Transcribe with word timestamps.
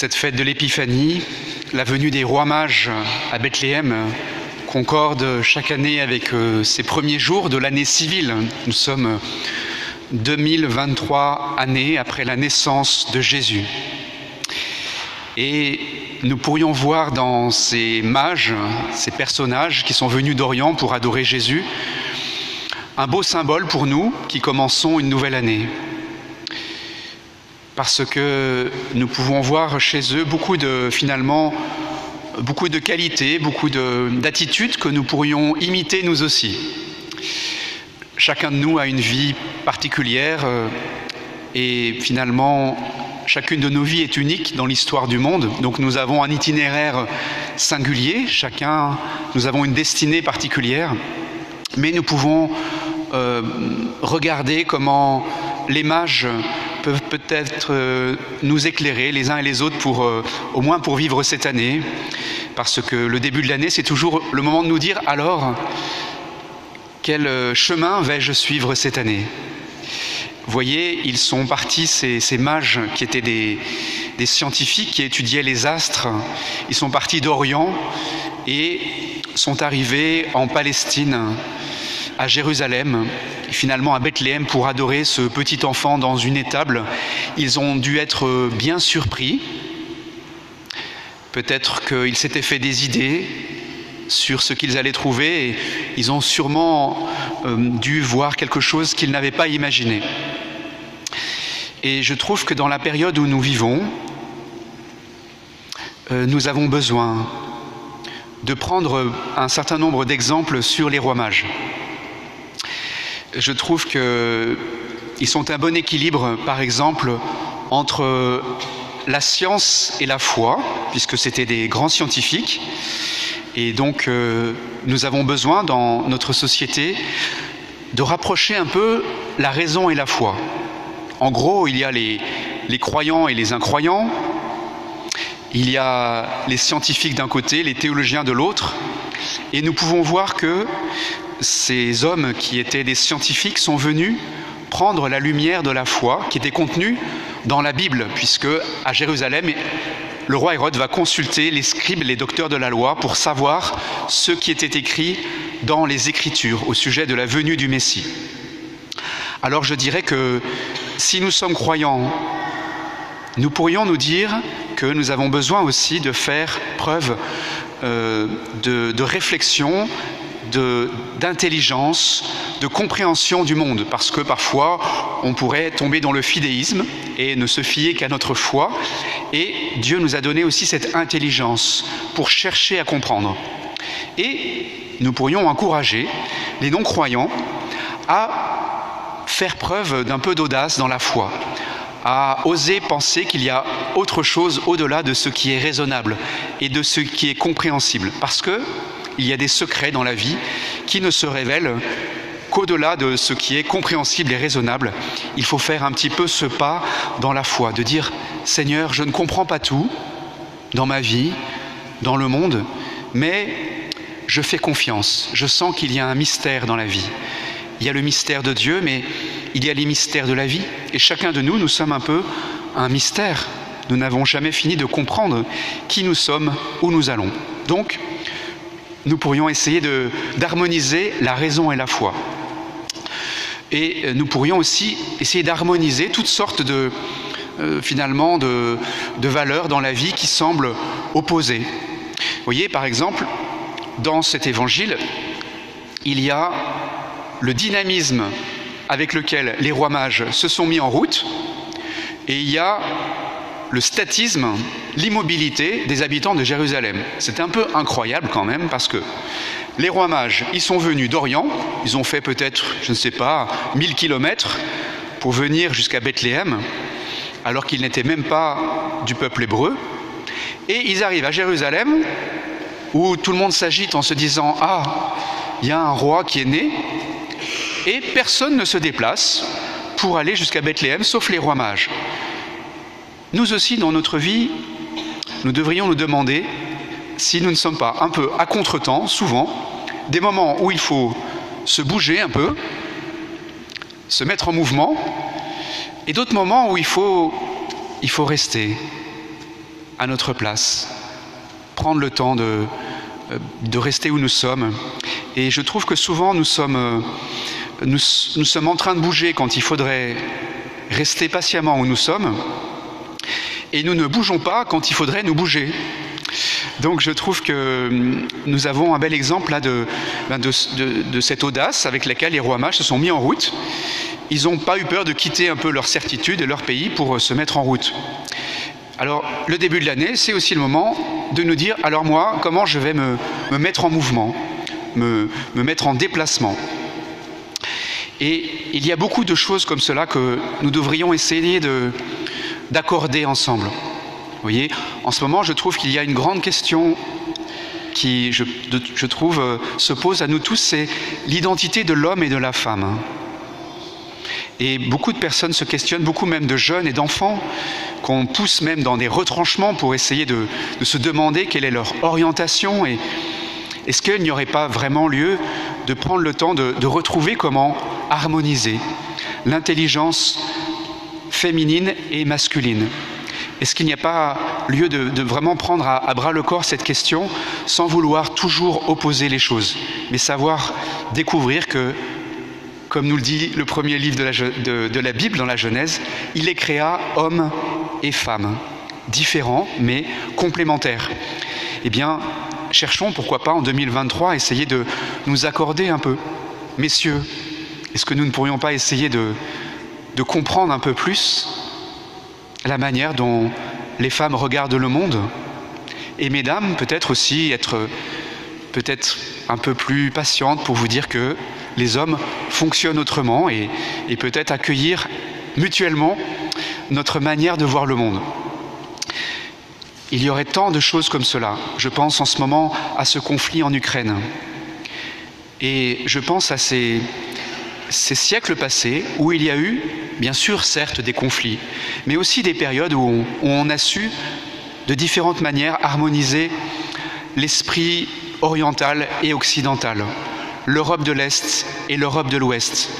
Cette 0.00 0.14
fête 0.14 0.34
de 0.34 0.42
l'Épiphanie, 0.42 1.20
la 1.74 1.84
venue 1.84 2.10
des 2.10 2.24
rois 2.24 2.46
mages 2.46 2.90
à 3.32 3.38
Bethléem, 3.38 3.94
concorde 4.66 5.42
chaque 5.42 5.70
année 5.70 6.00
avec 6.00 6.32
euh, 6.32 6.64
ces 6.64 6.82
premiers 6.82 7.18
jours 7.18 7.50
de 7.50 7.58
l'année 7.58 7.84
civile. 7.84 8.34
Nous 8.66 8.72
sommes 8.72 9.20
2023 10.12 11.56
années 11.58 11.98
après 11.98 12.24
la 12.24 12.36
naissance 12.36 13.12
de 13.12 13.20
Jésus. 13.20 13.66
Et 15.36 15.80
nous 16.22 16.38
pourrions 16.38 16.72
voir 16.72 17.12
dans 17.12 17.50
ces 17.50 18.00
mages, 18.00 18.54
ces 18.94 19.10
personnages 19.10 19.84
qui 19.84 19.92
sont 19.92 20.08
venus 20.08 20.34
d'Orient 20.34 20.74
pour 20.74 20.94
adorer 20.94 21.24
Jésus, 21.24 21.62
un 22.96 23.06
beau 23.06 23.22
symbole 23.22 23.66
pour 23.66 23.86
nous 23.86 24.14
qui 24.28 24.40
commençons 24.40 24.98
une 24.98 25.10
nouvelle 25.10 25.34
année. 25.34 25.68
Parce 27.80 28.04
que 28.04 28.70
nous 28.94 29.06
pouvons 29.06 29.40
voir 29.40 29.80
chez 29.80 30.00
eux 30.14 30.24
beaucoup 30.24 30.58
de, 30.58 30.90
finalement, 30.90 31.54
beaucoup 32.42 32.68
de 32.68 32.78
qualités, 32.78 33.38
beaucoup 33.38 33.70
d'attitudes 33.70 34.76
que 34.76 34.90
nous 34.90 35.02
pourrions 35.02 35.56
imiter 35.56 36.02
nous 36.02 36.22
aussi. 36.22 36.58
Chacun 38.18 38.50
de 38.50 38.56
nous 38.56 38.78
a 38.78 38.86
une 38.86 39.00
vie 39.00 39.34
particulière 39.64 40.40
euh, 40.44 40.68
et 41.54 41.96
finalement 42.02 42.76
chacune 43.24 43.60
de 43.60 43.70
nos 43.70 43.82
vies 43.82 44.02
est 44.02 44.18
unique 44.18 44.56
dans 44.56 44.66
l'histoire 44.66 45.08
du 45.08 45.16
monde. 45.16 45.48
Donc 45.62 45.78
nous 45.78 45.96
avons 45.96 46.22
un 46.22 46.30
itinéraire 46.30 47.06
singulier, 47.56 48.26
chacun, 48.26 48.98
nous 49.34 49.46
avons 49.46 49.64
une 49.64 49.72
destinée 49.72 50.20
particulière, 50.20 50.92
mais 51.78 51.92
nous 51.92 52.02
pouvons 52.02 52.50
euh, 53.14 53.40
regarder 54.02 54.64
comment 54.64 55.26
les 55.70 55.82
mages 55.82 56.28
peuvent 56.82 57.02
peut-être 57.02 57.68
euh, 57.70 58.16
nous 58.42 58.66
éclairer 58.66 59.12
les 59.12 59.30
uns 59.30 59.38
et 59.38 59.42
les 59.42 59.62
autres 59.62 59.78
pour 59.78 60.04
euh, 60.04 60.24
au 60.54 60.60
moins 60.60 60.80
pour 60.80 60.96
vivre 60.96 61.22
cette 61.22 61.46
année. 61.46 61.82
Parce 62.56 62.82
que 62.82 62.96
le 62.96 63.20
début 63.20 63.42
de 63.42 63.48
l'année 63.48 63.70
c'est 63.70 63.82
toujours 63.82 64.22
le 64.32 64.42
moment 64.42 64.62
de 64.62 64.68
nous 64.68 64.78
dire 64.78 65.00
alors 65.06 65.54
quel 67.02 67.54
chemin 67.54 68.02
vais-je 68.02 68.32
suivre 68.32 68.74
cette 68.74 68.98
année? 68.98 69.24
Voyez, 70.46 71.00
ils 71.04 71.16
sont 71.16 71.46
partis, 71.46 71.86
ces, 71.86 72.38
mages 72.38 72.80
qui 72.94 73.04
étaient 73.04 73.20
des, 73.20 73.58
des, 74.18 74.26
scientifiques 74.26 74.90
qui 74.90 75.02
étudiaient 75.02 75.42
les 75.42 75.64
astres, 75.64 76.08
ils 76.68 76.74
sont 76.74 76.90
partis 76.90 77.20
d'Orient 77.20 77.72
et 78.46 78.80
sont 79.34 79.62
arrivés 79.62 80.26
en 80.34 80.48
Palestine, 80.48 81.36
à 82.20 82.28
Jérusalem, 82.28 83.06
finalement 83.50 83.94
à 83.94 83.98
Bethléem 83.98 84.44
pour 84.44 84.66
adorer 84.66 85.04
ce 85.04 85.22
petit 85.22 85.64
enfant 85.64 85.96
dans 85.96 86.18
une 86.18 86.36
étable. 86.36 86.84
Ils 87.38 87.58
ont 87.58 87.76
dû 87.76 87.96
être 87.96 88.50
bien 88.58 88.78
surpris. 88.78 89.40
Peut-être 91.32 91.82
qu'ils 91.82 92.16
s'étaient 92.16 92.42
fait 92.42 92.58
des 92.58 92.84
idées 92.84 93.26
sur 94.08 94.42
ce 94.42 94.52
qu'ils 94.52 94.76
allaient 94.76 94.92
trouver 94.92 95.48
et 95.48 95.56
ils 95.96 96.12
ont 96.12 96.20
sûrement 96.20 97.08
euh, 97.46 97.56
dû 97.56 98.02
voir 98.02 98.36
quelque 98.36 98.60
chose 98.60 98.92
qu'ils 98.92 99.12
n'avaient 99.12 99.30
pas 99.30 99.48
imaginé. 99.48 100.02
Et 101.82 102.02
je 102.02 102.12
trouve 102.12 102.44
que 102.44 102.52
dans 102.52 102.68
la 102.68 102.78
période 102.78 103.16
où 103.16 103.26
nous 103.26 103.40
vivons, 103.40 103.80
euh, 106.10 106.26
nous 106.26 106.48
avons 106.48 106.66
besoin 106.66 107.26
de 108.42 108.52
prendre 108.52 109.10
un 109.38 109.48
certain 109.48 109.78
nombre 109.78 110.04
d'exemples 110.04 110.62
sur 110.62 110.90
les 110.90 110.98
rois 110.98 111.14
mages. 111.14 111.46
Je 113.36 113.52
trouve 113.52 113.86
qu'ils 113.86 115.28
sont 115.28 115.50
un 115.50 115.58
bon 115.58 115.76
équilibre, 115.76 116.36
par 116.44 116.60
exemple, 116.60 117.12
entre 117.70 118.42
la 119.06 119.20
science 119.20 119.96
et 120.00 120.06
la 120.06 120.18
foi, 120.18 120.58
puisque 120.90 121.16
c'était 121.16 121.46
des 121.46 121.68
grands 121.68 121.88
scientifiques. 121.88 122.60
Et 123.56 123.72
donc, 123.72 124.08
euh, 124.08 124.52
nous 124.86 125.04
avons 125.04 125.24
besoin 125.24 125.64
dans 125.64 126.08
notre 126.08 126.32
société 126.32 126.96
de 127.94 128.02
rapprocher 128.02 128.56
un 128.56 128.66
peu 128.66 129.04
la 129.38 129.50
raison 129.50 129.90
et 129.90 129.94
la 129.94 130.06
foi. 130.06 130.36
En 131.20 131.30
gros, 131.30 131.66
il 131.66 131.76
y 131.76 131.84
a 131.84 131.92
les, 131.92 132.20
croyants 132.80 133.28
et 133.28 133.34
les 133.34 133.52
incroyants, 133.52 134.10
il 135.52 135.68
y 135.70 135.76
a 135.76 136.28
les 136.48 136.56
scientifiques 136.56 137.14
d'un 137.14 137.28
côté, 137.28 137.62
les 137.62 137.74
théologiens 137.74 138.24
de 138.24 138.32
l'autre, 138.32 138.74
et 139.52 139.62
nous 139.62 139.72
pouvons 139.72 140.02
voir 140.02 140.34
que 140.34 140.66
ces 141.40 142.04
hommes 142.04 142.32
qui 142.34 142.58
étaient 142.58 142.84
des 142.84 142.94
scientifiques 142.94 143.58
sont 143.58 143.76
venus 143.76 144.16
prendre 144.70 145.08
la 145.08 145.18
lumière 145.18 145.62
de 145.62 145.70
la 145.70 145.84
foi 145.84 146.26
qui 146.30 146.38
était 146.38 146.50
contenue 146.50 146.96
dans 147.44 147.62
la 147.62 147.72
Bible, 147.72 148.06
puisque 148.14 148.46
à 148.84 148.92
Jérusalem, 148.92 149.52
le 150.26 150.36
roi 150.36 150.54
Hérode 150.54 150.76
va 150.76 150.86
consulter 150.86 151.50
les 151.50 151.62
scribes, 151.62 152.02
les 152.02 152.16
docteurs 152.16 152.48
de 152.48 152.56
la 152.56 152.70
loi, 152.70 152.96
pour 152.96 153.16
savoir 153.16 153.80
ce 154.08 154.32
qui 154.32 154.50
était 154.50 154.78
écrit 154.78 155.18
dans 155.62 155.86
les 155.86 156.08
Écritures 156.08 156.68
au 156.68 156.74
sujet 156.74 157.06
de 157.06 157.14
la 157.14 157.26
venue 157.26 157.56
du 157.56 157.68
Messie. 157.68 158.06
Alors 159.42 159.64
je 159.64 159.74
dirais 159.74 160.02
que 160.02 160.40
si 160.98 161.20
nous 161.20 161.30
sommes 161.30 161.54
croyants, 161.54 162.12
nous 163.38 163.50
pourrions 163.50 163.86
nous 163.86 163.96
dire 163.96 164.34
que 164.76 164.86
nous 164.86 165.10
avons 165.10 165.28
besoin 165.28 165.62
aussi 165.62 166.00
de 166.00 166.12
faire 166.12 166.60
preuve 166.76 167.16
euh, 167.82 168.26
de, 168.62 169.02
réflexion, 169.02 169.88
d'intelligence, 170.50 172.24
de, 172.60 172.66
compréhension 172.66 173.44
du 173.44 173.54
monde, 173.54 173.86
parce 173.90 174.10
que 174.10 174.20
parfois 174.20 174.80
on 175.22 175.34
pourrait 175.34 175.70
tomber 175.70 176.00
dans 176.00 176.12
le 176.12 176.22
fidéisme 176.22 176.84
et 177.18 177.36
ne 177.36 177.46
se 177.46 177.62
fier 177.62 177.94
qu'à 177.94 178.08
notre 178.08 178.34
foi, 178.34 178.70
et 179.32 179.54
Dieu 179.78 179.98
nous 179.98 180.16
a 180.16 180.20
donné 180.20 180.44
aussi 180.44 180.66
cette 180.66 180.94
intelligence 180.94 181.84
pour 182.14 182.30
chercher 182.30 182.78
à 182.78 182.84
comprendre. 182.84 183.36
Et 184.18 184.66
nous 185.00 185.12
pourrions 185.12 185.48
encourager 185.48 186.06
les 186.60 186.70
non-croyants 186.70 187.30
à 188.08 189.24
faire 189.26 189.56
preuve 189.56 190.04
d'un 190.04 190.18
peu 190.18 190.34
d'audace 190.34 190.78
dans 190.78 190.88
la 190.88 190.98
foi, 190.98 191.30
à 192.04 192.40
oser 192.44 192.80
penser 192.80 193.24
qu'il 193.24 193.42
y 193.42 193.50
a 193.50 193.64
autre 193.94 194.22
chose 194.22 194.62
au-delà 194.66 195.02
de 195.02 195.14
ce 195.14 195.28
qui 195.28 195.52
est 195.52 195.58
raisonnable 195.58 196.16
et 196.60 196.68
de 196.68 196.82
ce 196.82 197.00
qui 197.00 197.30
est 197.30 197.34
compréhensible. 197.34 198.10
Parce 198.20 198.42
que 198.42 198.60
il 199.20 199.26
y 199.26 199.32
a 199.34 199.36
des 199.36 199.48
secrets 199.48 199.92
dans 199.92 200.02
la 200.02 200.14
vie 200.14 200.36
qui 200.86 201.00
ne 201.02 201.10
se 201.10 201.26
révèlent 201.26 201.74
qu'au-delà 202.50 202.96
de 202.96 203.16
ce 203.16 203.34
qui 203.34 203.56
est 203.56 203.62
compréhensible 203.62 204.32
et 204.32 204.36
raisonnable. 204.36 204.92
Il 205.36 205.44
faut 205.44 205.58
faire 205.58 205.84
un 205.84 205.92
petit 205.92 206.08
peu 206.08 206.26
ce 206.26 206.46
pas 206.46 206.82
dans 207.20 207.34
la 207.34 207.44
foi, 207.44 207.72
de 207.72 207.82
dire 207.82 208.12
Seigneur, 208.44 208.94
je 208.94 209.04
ne 209.04 209.12
comprends 209.12 209.44
pas 209.44 209.58
tout 209.58 209.88
dans 210.74 210.86
ma 210.86 211.00
vie, 211.00 211.32
dans 212.00 212.16
le 212.16 212.28
monde, 212.28 212.64
mais 213.12 213.54
je 214.26 214.40
fais 214.40 214.58
confiance. 214.58 215.28
Je 215.34 215.46
sens 215.46 215.76
qu'il 215.76 215.92
y 215.92 216.00
a 216.00 216.06
un 216.06 216.14
mystère 216.14 216.64
dans 216.64 216.76
la 216.76 216.86
vie. 216.86 217.08
Il 217.80 217.86
y 217.86 217.90
a 217.90 217.92
le 217.92 218.00
mystère 218.00 218.42
de 218.42 218.54
Dieu, 218.54 218.80
mais 218.82 219.04
il 219.54 219.64
y 219.64 219.70
a 219.70 219.74
les 219.74 219.84
mystères 219.84 220.26
de 220.26 220.32
la 220.32 220.46
vie. 220.46 220.62
Et 220.94 220.98
chacun 220.98 221.32
de 221.32 221.42
nous, 221.42 221.58
nous 221.58 221.68
sommes 221.68 221.92
un 221.92 222.00
peu 222.00 222.22
un 222.74 222.88
mystère. 222.88 223.46
Nous 223.90 223.96
n'avons 223.96 224.24
jamais 224.24 224.52
fini 224.52 224.76
de 224.76 224.86
comprendre 224.86 225.44
qui 225.88 226.04
nous 226.04 226.14
sommes, 226.14 226.54
où 226.80 226.90
nous 226.90 227.10
allons. 227.10 227.30
Donc, 227.66 227.98
nous 229.06 229.16
pourrions 229.16 229.48
essayer 229.48 229.80
d'harmoniser 230.36 231.12
la 231.20 231.34
raison 231.34 231.72
et 231.72 231.76
la 231.76 231.86
foi. 231.86 232.14
Et 233.72 234.02
euh, 234.04 234.14
nous 234.14 234.26
pourrions 234.26 234.58
aussi 234.58 234.96
essayer 235.20 235.44
d'harmoniser 235.44 236.08
toutes 236.08 236.26
sortes 236.26 236.62
de, 236.62 236.90
euh, 237.60 237.80
finalement, 237.80 238.38
de, 238.38 238.78
valeurs 239.22 239.68
dans 239.68 239.80
la 239.80 239.92
vie 239.92 240.12
qui 240.12 240.26
semblent 240.26 240.74
opposées. 241.14 241.60
Vous 241.60 242.44
voyez, 242.44 242.68
par 242.68 242.84
exemple, 242.84 243.24
dans 243.98 244.22
cet 244.22 244.46
évangile, 244.46 244.96
il 246.04 246.20
y 246.20 246.30
a 246.30 246.50
le 247.40 247.54
dynamisme 247.54 248.24
avec 248.88 249.12
lequel 249.12 249.56
les 249.60 249.70
rois 249.70 249.88
mages 249.88 250.24
se 250.30 250.48
sont 250.48 250.66
mis 250.66 250.80
en 250.80 250.90
route, 250.90 251.24
et 252.26 252.40
il 252.40 252.50
y 252.50 252.58
a 252.58 252.80
le 253.70 253.80
statisme, 253.80 254.46
l'immobilité 254.96 255.84
des 255.86 256.02
habitants 256.02 256.34
de 256.34 256.44
Jérusalem. 256.44 256.96
C'est 257.18 257.40
un 257.40 257.48
peu 257.48 257.66
incroyable 257.74 258.28
quand 258.32 258.44
même, 258.44 258.68
parce 258.68 258.88
que 258.88 259.02
les 259.78 259.88
rois 259.88 260.08
mages, 260.08 260.44
ils 260.52 260.60
sont 260.60 260.78
venus 260.78 261.08
d'Orient, 261.08 261.46
ils 261.84 261.96
ont 261.96 262.04
fait 262.04 262.20
peut-être, 262.20 262.64
je 262.82 262.90
ne 262.90 262.96
sais 262.96 263.10
pas, 263.10 263.48
1000 263.76 263.94
kilomètres 263.94 264.58
pour 265.20 265.32
venir 265.32 265.72
jusqu'à 265.72 266.00
Bethléem, 266.00 266.60
alors 267.44 267.64
qu'ils 267.64 267.80
n'étaient 267.80 268.02
même 268.02 268.24
pas 268.24 268.58
du 269.06 269.14
peuple 269.14 269.44
hébreu, 269.44 269.76
et 270.68 270.90
ils 270.90 271.04
arrivent 271.04 271.24
à 271.24 271.30
Jérusalem, 271.30 272.04
où 272.92 273.16
tout 273.16 273.32
le 273.32 273.38
monde 273.38 273.52
s'agite 273.52 273.94
en 273.94 274.02
se 274.02 274.14
disant 274.14 274.56
Ah, 274.60 275.14
il 275.62 275.68
y 275.68 275.72
a 275.72 275.80
un 275.80 275.92
roi 275.92 276.24
qui 276.24 276.40
est 276.40 276.44
né, 276.44 276.70
et 277.86 278.00
personne 278.14 278.56
ne 278.56 278.64
se 278.64 278.78
déplace 278.78 279.44
pour 279.96 280.18
aller 280.18 280.34
jusqu'à 280.34 280.60
Bethléem, 280.60 281.04
sauf 281.04 281.28
les 281.28 281.38
rois 281.38 281.54
mages. 281.54 281.88
Nous 283.32 283.52
aussi, 283.52 283.76
dans 283.76 283.92
notre 283.92 284.18
vie, 284.18 284.50
nous 285.44 285.52
devrions 285.52 285.86
nous 285.86 285.94
demander 285.94 286.44
si 287.16 287.40
nous 287.40 287.50
ne 287.50 287.54
sommes 287.54 287.78
pas 287.78 287.98
un 288.00 288.08
peu 288.08 288.28
à 288.40 288.46
contre-temps, 288.46 289.06
souvent, 289.06 289.48
des 290.08 290.18
moments 290.18 290.60
où 290.60 290.72
il 290.72 290.80
faut 290.80 291.16
se 291.64 291.80
bouger 291.80 292.20
un 292.20 292.28
peu, 292.28 292.56
se 294.08 294.24
mettre 294.24 294.48
en 294.48 294.52
mouvement, 294.52 294.96
et 296.08 296.12
d'autres 296.12 296.34
moments 296.34 296.72
où 296.72 296.76
il 296.76 296.84
faut, 296.84 297.32
il 298.02 298.10
faut 298.10 298.24
rester 298.24 298.76
à 300.00 300.08
notre 300.08 300.32
place, 300.32 300.88
prendre 301.76 302.00
le 302.00 302.10
temps 302.10 302.34
de, 302.34 302.64
de 303.62 303.78
rester 303.78 304.10
où 304.10 304.18
nous 304.18 304.28
sommes. 304.28 304.74
Et 305.36 305.52
je 305.52 305.60
trouve 305.60 305.84
que 305.84 305.94
souvent 305.94 306.34
nous 306.34 306.44
sommes, 306.44 307.04
nous 307.86 307.98
sommes 307.98 308.66
en 308.66 308.74
train 308.74 308.96
de 308.96 309.00
bouger 309.00 309.34
quand 309.34 309.56
il 309.56 309.62
faudrait 309.62 310.16
rester 310.90 311.28
patiemment 311.28 311.78
où 311.78 311.86
nous 311.86 311.94
sommes, 311.94 312.34
et 313.72 313.82
nous 313.82 313.94
ne 313.94 314.06
bougeons 314.06 314.38
pas 314.38 314.64
quand 314.64 314.90
il 314.90 314.94
faudrait 314.94 315.22
nous 315.22 315.34
bouger. 315.34 315.72
Donc 316.80 317.00
je 317.00 317.10
trouve 317.10 317.42
que 317.42 317.88
hum, 317.88 318.28
nous 318.46 318.66
avons 318.66 318.94
un 318.94 318.98
bel 318.98 319.12
exemple 319.12 319.50
là 319.50 319.60
de, 319.60 319.86
ben 320.28 320.38
de, 320.38 320.50
de, 320.76 321.02
de 321.02 321.20
cette 321.20 321.44
audace 321.44 321.86
avec 321.86 322.04
laquelle 322.04 322.32
les 322.32 322.40
rois 322.40 322.58
mages 322.58 322.78
se 322.78 322.84
sont 322.84 322.98
mis 322.98 323.10
en 323.10 323.20
route. 323.20 323.52
Ils 324.30 324.44
n'ont 324.44 324.58
pas 324.58 324.78
eu 324.78 324.84
peur 324.84 325.04
de 325.04 325.12
quitter 325.12 325.48
un 325.48 325.56
peu 325.56 325.70
leur 325.70 325.86
certitude 325.88 326.40
et 326.40 326.46
leur 326.46 326.62
pays 326.62 326.88
pour 326.88 327.16
euh, 327.16 327.18
se 327.18 327.34
mettre 327.34 327.56
en 327.56 327.62
route. 327.62 327.92
Alors 328.98 329.24
le 329.48 329.58
début 329.58 329.80
de 329.80 329.86
l'année, 329.86 330.14
c'est 330.14 330.32
aussi 330.32 330.54
le 330.54 330.60
moment 330.60 330.96
de 331.34 331.42
nous 331.42 331.54
dire, 331.54 331.74
alors 331.82 332.04
moi, 332.04 332.38
comment 332.42 332.66
je 332.66 332.78
vais 332.78 332.94
me, 332.94 333.16
me 333.50 333.58
mettre 333.58 333.84
en 333.84 333.90
mouvement, 333.90 334.34
me, 334.94 335.28
me 335.54 335.62
mettre 335.62 335.86
en 335.86 335.94
déplacement. 335.94 336.56
Et 338.20 338.50
il 338.74 338.86
y 338.86 338.92
a 338.92 338.96
beaucoup 338.96 339.24
de 339.24 339.34
choses 339.34 339.64
comme 339.64 339.80
cela 339.80 340.06
que 340.06 340.38
nous 340.60 340.70
devrions 340.70 341.14
essayer 341.14 341.58
d'accorder 342.70 343.24
ensemble. 343.24 343.66
Voyez, 344.42 344.70
en 345.04 345.10
ce 345.10 345.22
moment, 345.22 345.42
je 345.42 345.52
trouve 345.52 345.76
qu'il 345.76 345.90
y 345.90 345.98
a 345.98 346.02
une 346.02 346.14
grande 346.14 346.40
question 346.40 346.96
qui, 347.94 348.32
je, 348.32 349.06
trouve, 349.06 349.40
euh, 349.40 349.58
se 349.76 349.92
pose 349.92 350.22
à 350.22 350.26
nous 350.26 350.38
tous, 350.38 350.56
c'est 350.56 350.88
l'identité 351.26 351.84
de 351.84 351.92
l'homme 351.92 352.22
et 352.22 352.28
de 352.28 352.36
la 352.36 352.52
femme. 352.52 352.98
Et 354.58 354.78
beaucoup 354.78 355.12
de 355.12 355.18
personnes 355.18 355.52
se 355.52 355.64
questionnent, 355.64 356.02
beaucoup 356.02 356.26
même 356.26 356.46
de 356.46 356.56
jeunes 356.56 356.86
et 356.86 356.92
d'enfants, 356.92 357.42
qu'on 358.02 358.26
pousse 358.26 358.62
même 358.62 358.82
dans 358.82 358.96
des 358.96 359.08
retranchements 359.08 359.74
pour 359.74 359.94
essayer 359.94 360.24
de, 360.24 360.46
se 360.82 360.98
demander 360.98 361.46
quelle 361.46 361.64
est 361.64 361.70
leur 361.70 361.92
orientation 362.02 362.86
et 362.86 362.98
est-ce 363.86 364.02
qu'il 364.02 364.22
n'y 364.22 364.30
aurait 364.30 364.46
pas 364.46 364.68
vraiment 364.68 365.08
lieu 365.08 365.38
de 365.86 365.94
prendre 365.94 366.20
le 366.20 366.34
temps 366.34 366.54
de 366.54 366.86
retrouver 366.86 367.34
comment 367.34 367.76
harmoniser 368.10 368.78
l'intelligence 369.46 370.38
féminine 371.40 371.94
et 372.10 372.26
masculine 372.26 372.86
Est-ce 373.62 373.74
qu'il 373.74 373.86
n'y 373.86 373.94
a 373.94 373.96
pas 373.96 374.38
lieu 374.68 374.90
de, 374.90 375.22
vraiment 375.22 375.56
prendre 375.56 375.86
à, 375.86 376.12
bras 376.12 376.32
le 376.32 376.42
corps 376.42 376.66
cette 376.66 376.82
question 376.82 377.30
sans 377.64 377.86
vouloir 377.86 378.34
toujours 378.34 378.90
opposer 378.90 379.30
les 379.30 379.38
choses, 379.38 379.74
mais 380.10 380.18
savoir 380.18 380.74
découvrir 381.14 381.66
que, 381.66 381.94
comme 382.90 383.06
nous 383.06 383.16
le 383.16 383.22
dit 383.22 383.52
le 383.56 383.64
premier 383.64 383.96
livre 383.96 384.16
de 384.16 384.24
la, 384.24 384.32
de, 384.32 384.88
de 384.88 385.00
la 385.00 385.12
Bible 385.12 385.38
dans 385.38 385.46
la 385.46 385.56
Genèse, 385.56 386.02
il 386.34 386.44
les 386.44 386.54
créa 386.54 387.00
hommes 387.16 387.50
et 388.02 388.12
femmes, 388.12 388.58
différents 389.08 389.66
mais 389.78 390.04
complémentaires. 390.36 391.10
Eh 391.86 391.90
bien, 391.90 392.20
cherchons, 392.70 393.12
pourquoi 393.12 393.42
pas, 393.42 393.52
en 393.54 393.62
2023, 393.62 394.36
essayer 394.36 394.66
de 394.66 394.84
nous 395.26 395.46
accorder 395.46 395.88
un 395.88 395.98
peu. 395.98 396.18
Messieurs, 396.76 397.22
est-ce 397.94 398.04
que 398.04 398.12
nous 398.12 398.26
ne 398.26 398.30
pourrions 398.30 398.58
pas 398.58 398.74
essayer 398.74 399.08
de, 399.08 399.32
de 400.16 400.22
comprendre 400.22 400.72
un 400.72 400.78
peu 400.78 400.94
plus 400.94 401.48
la 402.64 402.78
manière 402.78 403.14
dont 403.14 403.50
les 403.98 404.10
femmes 404.10 404.34
regardent 404.34 404.74
le 404.74 404.88
monde 404.88 405.20
Et 406.18 406.30
mesdames, 406.30 406.76
peut-être 406.76 407.10
aussi 407.10 407.52
être 407.52 407.88
peut-être 408.72 409.18
un 409.48 409.56
peu 409.56 409.74
plus 409.74 410.10
patiente 410.10 410.62
pour 410.64 410.76
vous 410.76 410.86
dire 410.86 411.08
que 411.08 411.36
les 411.76 411.96
hommes 411.96 412.18
fonctionnent 412.50 412.98
autrement 412.98 413.48
et, 413.48 413.68
et 414.08 414.16
peut-être 414.16 414.52
accueillir 414.52 415.08
mutuellement 415.56 416.16
notre 416.90 417.18
manière 417.20 417.56
de 417.56 417.64
voir 417.64 417.86
le 417.86 417.96
monde. 417.96 418.20
Il 420.12 420.22
y 420.22 420.30
aurait 420.30 420.44
tant 420.44 420.70
de 420.70 420.80
choses 420.80 421.08
comme 421.08 421.24
cela. 421.24 421.56
Je 421.78 421.88
pense 421.88 422.20
en 422.20 422.24
ce 422.24 422.38
moment 422.38 422.72
à 422.96 423.04
ce 423.04 423.18
conflit 423.18 423.62
en 423.62 423.72
Ukraine. 423.72 424.16
Et 425.60 426.00
je 426.06 426.18
pense 426.18 426.50
à 426.50 426.56
ces, 426.56 427.00
ces 427.90 428.14
siècles 428.14 428.56
passés 428.56 429.04
où 429.18 429.32
il 429.32 429.42
y 429.42 429.50
a 429.50 429.56
eu, 429.56 429.82
bien 430.18 430.32
sûr, 430.32 430.64
certes, 430.64 431.00
des 431.00 431.12
conflits, 431.12 431.58
mais 432.06 432.16
aussi 432.16 432.42
des 432.42 432.54
périodes 432.54 432.94
où 432.94 433.24
on, 433.42 433.70
a 433.70 433.78
su, 433.78 434.10
de 434.86 434.94
différentes 434.94 435.40
manières, 435.40 435.78
harmoniser 435.82 436.50
l'esprit 437.36 438.08
oriental 438.42 439.06
et 439.22 439.34
occidental, 439.34 440.04
l'Europe 440.66 441.04
de 441.04 441.12
l'Est 441.12 441.66
et 441.88 441.96
l'Europe 441.96 442.30
de 442.30 442.36
l'Ouest. 442.36 442.90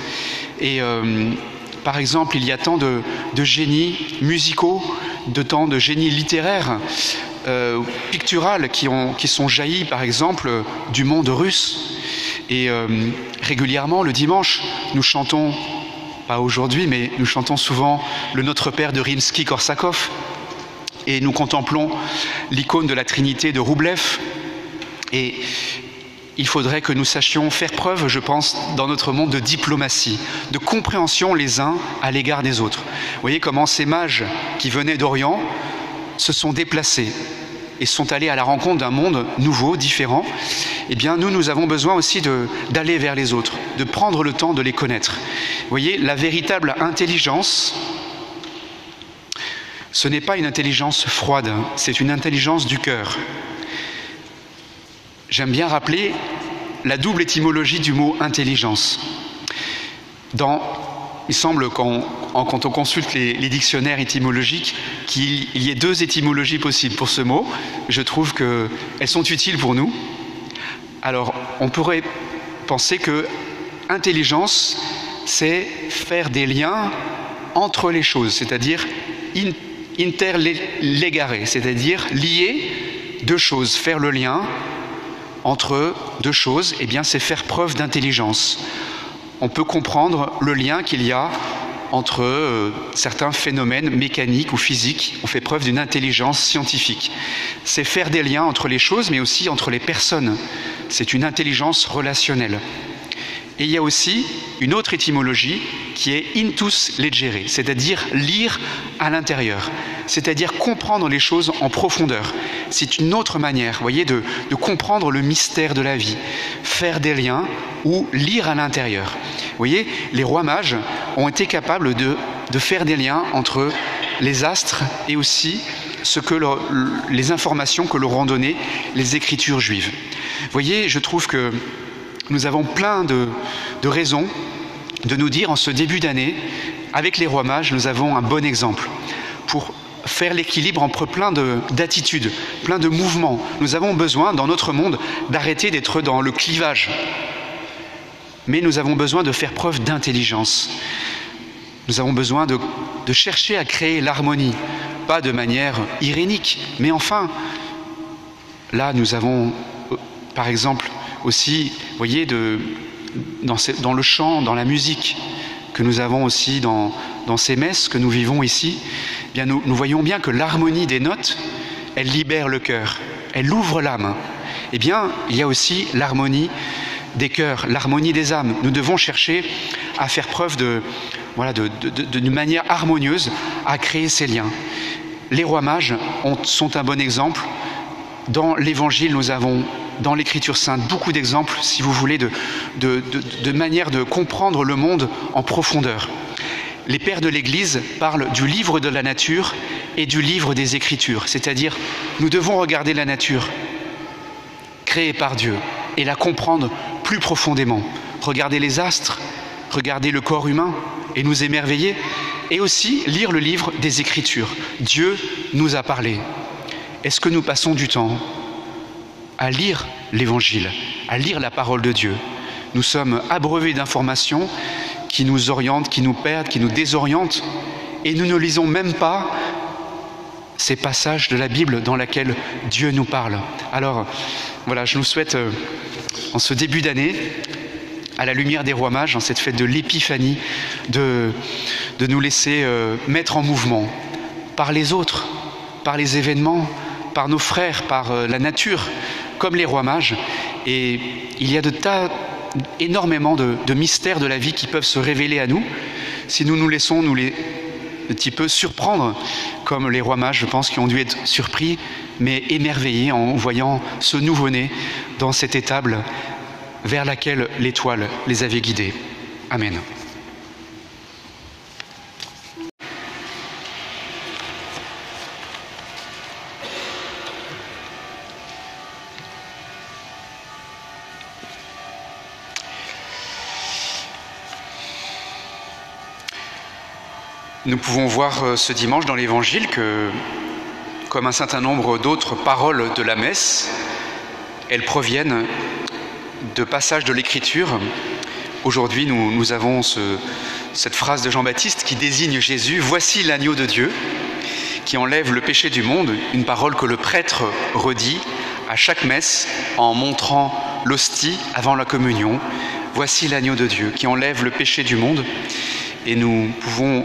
Et 0.60 0.80
euh, 0.80 1.32
par 1.84 1.98
exemple, 1.98 2.36
il 2.36 2.44
y 2.44 2.52
a 2.52 2.58
tant 2.58 2.76
de, 2.76 3.02
de 3.34 3.44
génies 3.44 3.96
musicaux, 4.20 4.82
de 5.26 5.42
tant 5.42 5.66
de 5.66 5.78
génies 5.78 6.10
littéraires, 6.10 6.78
euh, 7.48 7.80
picturales 8.10 8.68
qui, 8.68 8.86
ont, 8.86 9.14
qui 9.14 9.26
sont 9.26 9.48
jaillis, 9.48 9.86
par 9.86 10.02
exemple, 10.02 10.50
du 10.92 11.04
monde 11.04 11.28
russe. 11.28 11.99
Et 12.50 12.68
euh, 12.68 12.88
régulièrement, 13.42 14.02
le 14.02 14.12
dimanche, 14.12 14.60
nous 14.94 15.02
chantons, 15.02 15.54
pas 16.26 16.40
aujourd'hui, 16.40 16.88
mais 16.88 17.12
nous 17.16 17.24
chantons 17.24 17.56
souvent 17.56 18.02
le 18.34 18.42
Notre 18.42 18.72
Père 18.72 18.92
de 18.92 19.00
Rimsky-Korsakov. 19.00 20.08
Et 21.06 21.20
nous 21.20 21.30
contemplons 21.30 21.90
l'icône 22.50 22.88
de 22.88 22.92
la 22.92 23.04
Trinité 23.04 23.52
de 23.52 23.60
Roublev. 23.60 24.18
Et 25.12 25.36
il 26.38 26.46
faudrait 26.48 26.80
que 26.80 26.92
nous 26.92 27.04
sachions 27.04 27.50
faire 27.50 27.70
preuve, 27.70 28.08
je 28.08 28.18
pense, 28.18 28.56
dans 28.76 28.88
notre 28.88 29.12
monde 29.12 29.30
de 29.30 29.38
diplomatie, 29.38 30.18
de 30.50 30.58
compréhension 30.58 31.34
les 31.34 31.60
uns 31.60 31.76
à 32.02 32.10
l'égard 32.10 32.42
des 32.42 32.60
autres. 32.60 32.80
Vous 32.80 33.20
voyez 33.20 33.38
comment 33.38 33.66
ces 33.66 33.86
mages 33.86 34.24
qui 34.58 34.70
venaient 34.70 34.96
d'Orient 34.96 35.40
se 36.16 36.32
sont 36.32 36.52
déplacés 36.52 37.12
et 37.80 37.86
sont 37.86 38.12
allés 38.12 38.28
à 38.28 38.36
la 38.36 38.42
rencontre 38.42 38.78
d'un 38.78 38.90
monde 38.90 39.26
nouveau, 39.38 39.76
différent. 39.76 40.24
Eh 40.90 40.94
bien, 40.94 41.16
nous, 41.16 41.30
nous 41.30 41.48
avons 41.48 41.66
besoin 41.66 41.94
aussi 41.94 42.22
d'aller 42.70 42.98
vers 42.98 43.14
les 43.14 43.32
autres, 43.32 43.54
de 43.78 43.84
prendre 43.84 44.22
le 44.22 44.34
temps 44.34 44.52
de 44.52 44.62
les 44.62 44.74
connaître. 44.74 45.12
Vous 45.62 45.70
voyez, 45.70 45.96
la 45.96 46.14
véritable 46.14 46.74
intelligence, 46.78 47.74
ce 49.92 50.08
n'est 50.08 50.20
pas 50.20 50.36
une 50.36 50.46
intelligence 50.46 51.06
froide, 51.06 51.50
c'est 51.76 52.00
une 52.00 52.10
intelligence 52.10 52.66
du 52.66 52.78
cœur. 52.78 53.18
J'aime 55.30 55.50
bien 55.50 55.66
rappeler 55.66 56.12
la 56.84 56.96
double 56.96 57.22
étymologie 57.22 57.80
du 57.80 57.92
mot 57.92 58.16
intelligence. 58.20 59.00
Dans, 60.34 60.60
il 61.28 61.34
semble 61.34 61.70
quand, 61.70 62.04
quand 62.32 62.64
on 62.64 62.70
consulte 62.70 63.12
les, 63.14 63.48
dictionnaires 63.48 64.00
étymologiques 64.00 64.74
qu'il 65.06 65.48
y 65.54 65.70
ait 65.70 65.74
deux 65.74 66.02
étymologies 66.02 66.58
possibles 66.58 66.94
pour 66.94 67.08
ce 67.08 67.20
mot. 67.20 67.46
Je 67.88 68.02
trouve 68.02 68.34
qu'elles 68.34 69.08
sont 69.08 69.22
utiles 69.22 69.58
pour 69.58 69.74
nous. 69.74 69.92
Alors, 71.02 71.34
on 71.60 71.68
pourrait 71.68 72.02
penser 72.66 72.98
que 72.98 73.26
intelligence, 73.88 74.76
c'est 75.26 75.62
faire 75.88 76.30
des 76.30 76.46
liens 76.46 76.90
entre 77.54 77.90
les 77.90 78.02
choses, 78.02 78.32
c'est-à-dire 78.32 78.86
in, 79.36 79.50
interlégaré, 79.98 81.46
c'est-à-dire 81.46 82.06
lier 82.12 82.70
deux 83.24 83.38
choses, 83.38 83.74
faire 83.74 83.98
le 83.98 84.10
lien 84.10 84.42
entre 85.44 85.94
deux 86.20 86.32
choses, 86.32 86.74
eh 86.80 86.86
bien, 86.86 87.02
c'est 87.02 87.18
faire 87.18 87.44
preuve 87.44 87.74
d'intelligence. 87.74 88.62
On 89.40 89.48
peut 89.48 89.64
comprendre 89.64 90.32
le 90.40 90.54
lien 90.54 90.82
qu'il 90.82 91.02
y 91.02 91.12
a 91.12 91.30
entre 91.92 92.22
euh, 92.22 92.70
certains 92.94 93.32
phénomènes 93.32 93.90
mécaniques 93.90 94.52
ou 94.52 94.56
physiques. 94.56 95.16
On 95.22 95.26
fait 95.26 95.40
preuve 95.40 95.64
d'une 95.64 95.78
intelligence 95.78 96.40
scientifique. 96.40 97.10
C'est 97.64 97.84
faire 97.84 98.10
des 98.10 98.22
liens 98.22 98.44
entre 98.44 98.68
les 98.68 98.78
choses, 98.78 99.10
mais 99.10 99.20
aussi 99.20 99.48
entre 99.48 99.70
les 99.70 99.80
personnes. 99.80 100.36
C'est 100.88 101.12
une 101.12 101.24
intelligence 101.24 101.86
relationnelle. 101.86 102.60
Et 103.60 103.64
il 103.64 103.70
y 103.70 103.76
a 103.76 103.82
aussi 103.82 104.24
une 104.60 104.72
autre 104.72 104.94
étymologie 104.94 105.60
qui 105.94 106.12
est 106.12 106.24
intus 106.34 106.98
legere, 106.98 107.42
c'est-à-dire 107.46 108.06
lire 108.14 108.58
à 108.98 109.10
l'intérieur, 109.10 109.70
c'est-à-dire 110.06 110.54
comprendre 110.54 111.10
les 111.10 111.18
choses 111.18 111.52
en 111.60 111.68
profondeur. 111.68 112.34
C'est 112.70 112.96
une 112.96 113.12
autre 113.12 113.38
manière, 113.38 113.80
voyez, 113.82 114.06
de, 114.06 114.22
comprendre 114.58 115.10
le 115.10 115.20
mystère 115.20 115.74
de 115.74 115.82
la 115.82 115.98
vie, 115.98 116.16
faire 116.62 117.00
des 117.00 117.14
liens 117.14 117.46
ou 117.84 118.08
lire 118.14 118.48
à 118.48 118.54
l'intérieur. 118.54 119.14
Vous 119.50 119.58
voyez, 119.58 119.86
les 120.14 120.24
rois 120.24 120.42
mages 120.42 120.76
ont 121.18 121.28
été 121.28 121.44
capables 121.44 121.92
de, 121.92 122.16
faire 122.58 122.86
des 122.86 122.96
liens 122.96 123.24
entre 123.34 123.70
les 124.22 124.42
astres 124.42 124.84
et 125.06 125.16
aussi 125.16 125.60
ce 126.02 126.18
que 126.18 126.34
les 127.10 127.30
informations 127.30 127.86
que 127.86 127.98
leur 127.98 128.16
ont 128.16 128.24
données 128.24 128.56
les 128.94 129.16
écritures 129.16 129.60
juives. 129.60 129.90
Vous 130.44 130.52
voyez, 130.52 130.88
je 130.88 130.98
trouve 130.98 131.26
que 131.26 131.52
nous 132.30 132.46
avons 132.46 132.62
plein 132.62 133.04
de, 133.04 133.28
raisons 133.84 134.26
de 135.04 135.16
nous 135.16 135.30
dire 135.30 135.50
en 135.50 135.56
ce 135.56 135.70
début 135.70 136.00
d'année, 136.00 136.34
avec 136.92 137.18
les 137.18 137.26
rois 137.26 137.42
mages, 137.42 137.72
nous 137.72 137.86
avons 137.86 138.16
un 138.16 138.22
bon 138.22 138.44
exemple 138.44 138.88
pour 139.46 139.72
faire 140.06 140.32
l'équilibre 140.34 140.82
entre 140.82 141.06
plein 141.06 141.32
d'attitudes, 141.70 142.32
plein 142.64 142.78
de 142.78 142.88
mouvements. 142.88 143.44
Nous 143.60 143.74
avons 143.74 143.94
besoin, 143.94 144.32
dans 144.32 144.46
notre 144.46 144.72
monde, 144.72 144.98
d'arrêter 145.28 145.70
d'être 145.70 146.00
dans 146.00 146.20
le 146.20 146.32
clivage. 146.32 146.90
Mais 148.46 148.60
nous 148.60 148.78
avons 148.78 148.96
besoin 148.96 149.22
de 149.22 149.32
faire 149.32 149.52
preuve 149.52 149.82
d'intelligence. 149.82 150.70
Nous 151.88 152.00
avons 152.00 152.12
besoin 152.12 152.46
de, 152.46 152.58
de 153.06 153.12
chercher 153.12 153.56
à 153.56 153.64
créer 153.64 154.00
l'harmonie, 154.00 154.54
pas 155.06 155.20
de 155.20 155.32
manière 155.32 155.76
irénique, 156.00 156.58
mais 156.78 156.90
enfin, 156.90 157.28
là 158.72 158.92
nous 158.92 159.14
avons 159.14 159.52
euh, 159.90 159.96
par 160.34 160.48
exemple 160.48 160.90
aussi, 161.24 161.72
voyez, 162.00 162.24
dans, 162.24 163.92
le 163.92 164.02
chant, 164.02 164.40
dans 164.40 164.54
la 164.54 164.64
musique 164.64 165.18
que 165.74 165.82
nous 165.82 166.00
avons 166.00 166.24
aussi 166.24 166.60
dans, 166.60 166.94
ces 167.36 167.56
messes 167.56 167.88
que 167.88 167.98
nous 167.98 168.08
vivons 168.08 168.42
ici, 168.42 168.78
eh 168.82 169.32
bien 169.34 169.44
nous, 169.44 169.62
voyons 169.66 170.02
bien 170.02 170.18
que 170.18 170.30
l'harmonie 170.30 170.86
des 170.86 170.98
notes, 170.98 171.36
elle 171.96 172.06
libère 172.08 172.48
le 172.48 172.58
cœur, 172.58 172.96
elle 173.34 173.52
ouvre 173.52 173.82
l'âme. 173.82 174.14
Eh 174.72 174.78
bien, 174.78 175.10
il 175.28 175.36
y 175.36 175.42
a 175.42 175.46
aussi 175.46 175.88
l'harmonie 175.92 176.48
des 177.16 177.28
cœurs, 177.28 177.66
l'harmonie 177.68 178.14
des 178.14 178.32
âmes. 178.32 178.54
Nous 178.62 178.70
devons 178.70 178.96
chercher 178.96 179.44
à 179.98 180.08
faire 180.08 180.26
preuve 180.26 180.56
de, 180.56 180.80
voilà, 181.36 181.52
d'une 181.52 182.30
manière 182.30 182.62
harmonieuse 182.70 183.30
à 183.66 183.76
créer 183.76 184.08
ces 184.08 184.26
liens. 184.26 184.50
Les 185.30 185.44
rois 185.44 185.60
mages 185.60 185.94
ont- 186.24 186.38
sont 186.44 186.76
un 186.76 186.82
bon 186.82 186.98
exemple. 186.98 187.42
Dans 188.28 188.54
l'Évangile, 188.56 189.12
nous 189.12 189.30
avons, 189.30 189.64
dans 190.00 190.14
l'Écriture 190.14 190.56
sainte, 190.56 190.86
beaucoup 190.88 191.12
d'exemples, 191.12 191.58
si 191.62 191.82
vous 191.82 191.92
voulez, 191.92 192.18
de, 192.18 192.30
de, 192.76 193.02
de, 193.12 193.22
de 193.44 193.52
manière 193.52 193.90
de 193.90 194.02
comprendre 194.02 194.64
le 194.64 194.76
monde 194.76 195.08
en 195.34 195.42
profondeur. 195.42 196.08
Les 196.86 196.98
pères 196.98 197.20
de 197.20 197.28
l'Église 197.28 197.80
parlent 197.98 198.30
du 198.32 198.46
livre 198.46 198.80
de 198.80 198.88
la 198.88 199.02
nature 199.02 199.54
et 199.96 200.06
du 200.06 200.22
livre 200.22 200.54
des 200.54 200.76
Écritures, 200.76 201.28
c'est-à-dire 201.28 201.76
nous 202.20 202.30
devons 202.30 202.58
regarder 202.58 202.94
la 202.94 203.04
nature 203.04 203.48
créée 204.86 205.12
par 205.12 205.36
Dieu 205.36 205.54
et 205.96 206.04
la 206.04 206.16
comprendre 206.16 206.70
plus 207.04 207.20
profondément. 207.20 207.82
Regarder 208.22 208.58
les 208.58 208.80
astres, 208.80 209.20
regarder 209.70 210.10
le 210.10 210.20
corps 210.20 210.48
humain 210.48 210.74
et 211.16 211.22
nous 211.22 211.44
émerveiller, 211.44 211.94
et 212.50 212.60
aussi 212.60 213.02
lire 213.06 213.30
le 213.30 213.38
livre 213.38 213.72
des 213.80 214.00
Écritures. 214.00 214.48
Dieu 214.80 215.16
nous 215.54 215.76
a 215.76 215.82
parlé. 215.82 216.18
Est-ce 217.04 217.20
que 217.20 217.28
nous 217.28 217.42
passons 217.42 217.74
du 217.74 217.88
temps 217.88 218.18
à 219.40 219.50
lire 219.50 219.86
l'Évangile, 220.12 220.70
à 221.08 221.18
lire 221.18 221.40
la 221.40 221.50
parole 221.50 221.80
de 221.80 221.92
Dieu 221.92 222.14
Nous 222.74 222.82
sommes 222.82 223.22
abreuvés 223.30 223.72
d'informations 223.72 224.48
qui 225.08 225.24
nous 225.24 225.50
orientent, 225.50 225.88
qui 225.88 226.02
nous 226.02 226.12
perdent, 226.12 226.48
qui 226.48 226.60
nous 226.60 226.68
désorientent, 226.68 227.42
et 228.04 228.14
nous 228.14 228.26
ne 228.26 228.36
lisons 228.36 228.66
même 228.66 228.92
pas 228.92 229.28
ces 230.58 230.76
passages 230.76 231.28
de 231.28 231.36
la 231.36 231.48
Bible 231.48 231.82
dans 231.82 231.96
lesquels 231.96 232.36
Dieu 232.70 232.90
nous 232.90 233.06
parle. 233.06 233.40
Alors, 233.72 234.06
voilà, 234.66 234.84
je 234.84 234.98
nous 234.98 235.04
souhaite, 235.04 235.34
euh, 235.34 235.50
en 236.34 236.38
ce 236.38 236.52
début 236.52 236.82
d'année, 236.82 237.16
à 238.18 238.26
la 238.26 238.34
lumière 238.34 238.62
des 238.62 238.74
rois 238.74 238.90
mages, 238.90 239.16
en 239.16 239.20
cette 239.20 239.38
fête 239.38 239.56
de 239.56 239.64
l'épiphanie, 239.64 240.36
de, 240.90 241.32
de 241.98 242.06
nous 242.06 242.20
laisser 242.20 242.60
euh, 242.62 242.96
mettre 243.08 243.38
en 243.38 243.42
mouvement 243.42 243.88
par 244.54 244.70
les 244.72 244.92
autres, 244.92 245.26
par 245.82 245.96
les 245.96 246.18
événements, 246.18 246.68
par 247.14 247.28
nos 247.28 247.38
frères, 247.38 247.82
par 247.84 248.12
euh, 248.12 248.26
la 248.26 248.38
nature, 248.38 248.86
comme 249.40 249.56
les 249.56 249.64
rois 249.64 249.82
mages. 249.82 250.14
Et 250.66 251.00
il 251.40 251.50
y 251.50 251.58
a 251.58 251.62
de 251.62 251.70
tas, 251.70 252.10
énormément 252.78 253.34
de, 253.34 253.74
mystères 253.74 254.20
de 254.20 254.26
la 254.26 254.38
vie 254.38 254.52
qui 254.52 254.68
peuvent 254.68 254.84
se 254.84 255.00
révéler 255.00 255.40
à 255.40 255.48
nous 255.48 255.64
si 256.28 256.44
nous 256.44 256.56
nous 256.56 256.68
laissons 256.68 257.02
nous 257.02 257.16
les 257.16 257.34
un 258.08 258.14
petit 258.14 258.32
peu 258.32 258.48
surprendre, 258.48 259.16
comme 259.64 259.88
les 259.88 260.00
rois 260.00 260.16
mages, 260.16 260.40
je 260.40 260.46
pense, 260.46 260.68
qui 260.68 260.80
ont 260.80 260.88
dû 260.88 260.98
être 260.98 261.16
surpris, 261.28 261.78
mais 262.18 262.42
émerveillés 262.48 263.12
en 263.12 263.34
voyant 263.34 263.80
ce 264.00 264.16
nouveau-né 264.16 264.68
dans 265.20 265.30
cette 265.30 265.54
étable 265.54 266.02
vers 266.84 267.04
laquelle 267.04 267.48
l'étoile 267.60 268.08
les 268.26 268.42
avait 268.42 268.60
guidés. 268.60 268.92
Amen. 269.48 269.78
Nous 287.66 287.76
pouvons 287.76 288.06
voir 288.06 288.42
euh, 288.44 288.56
ce 288.56 288.72
dimanche 288.72 289.04
dans 289.04 289.14
l'Évangile 289.14 289.66
que, 289.66 290.08
comme 291.08 291.26
un 291.26 291.32
certain 291.32 291.60
nombre 291.60 291.98
d'autres 291.98 292.34
paroles 292.34 292.90
de 292.96 293.02
la 293.02 293.16
messe, 293.16 293.68
elles 294.70 294.84
proviennent 294.84 295.44
de 296.54 296.64
passages 296.64 297.04
de 297.04 297.12
l'Écriture. 297.12 297.78
Aujourd'hui, 298.64 299.06
nous, 299.06 299.52
avons 299.52 299.82
ce- 299.82 300.16
cette 300.72 300.94
phrase 300.94 301.22
de 301.22 301.30
Jean-Baptiste 301.30 301.84
qui 301.84 301.96
désigne 301.96 302.40
Jésus, 302.40 302.78
Voici 302.78 303.22
l'agneau 303.22 303.54
de 303.54 303.66
Dieu 303.66 303.90
qui 304.86 304.96
enlève 304.96 305.32
le 305.32 305.40
péché 305.40 305.70
du 305.70 305.82
monde, 305.82 306.10
une 306.34 306.44
parole 306.44 306.74
que 306.74 306.86
le 306.86 306.96
prêtre 306.96 307.44
redit 307.74 308.18
à 308.68 308.76
chaque 308.76 309.04
messe 309.04 309.46
en 309.76 309.94
montrant 309.94 310.82
l'hostie 310.84 311.38
avant 311.54 311.74
la 311.74 311.84
communion. 311.84 312.40
Voici 312.94 313.28
l'agneau 313.28 313.54
de 313.54 313.66
Dieu 313.66 313.92
qui 313.94 314.06
enlève 314.06 314.42
le 314.44 314.50
péché 314.50 314.82
du 314.82 314.96
monde. 314.96 315.24
Et 316.06 316.16
nous 316.16 316.50
pouvons 316.60 317.04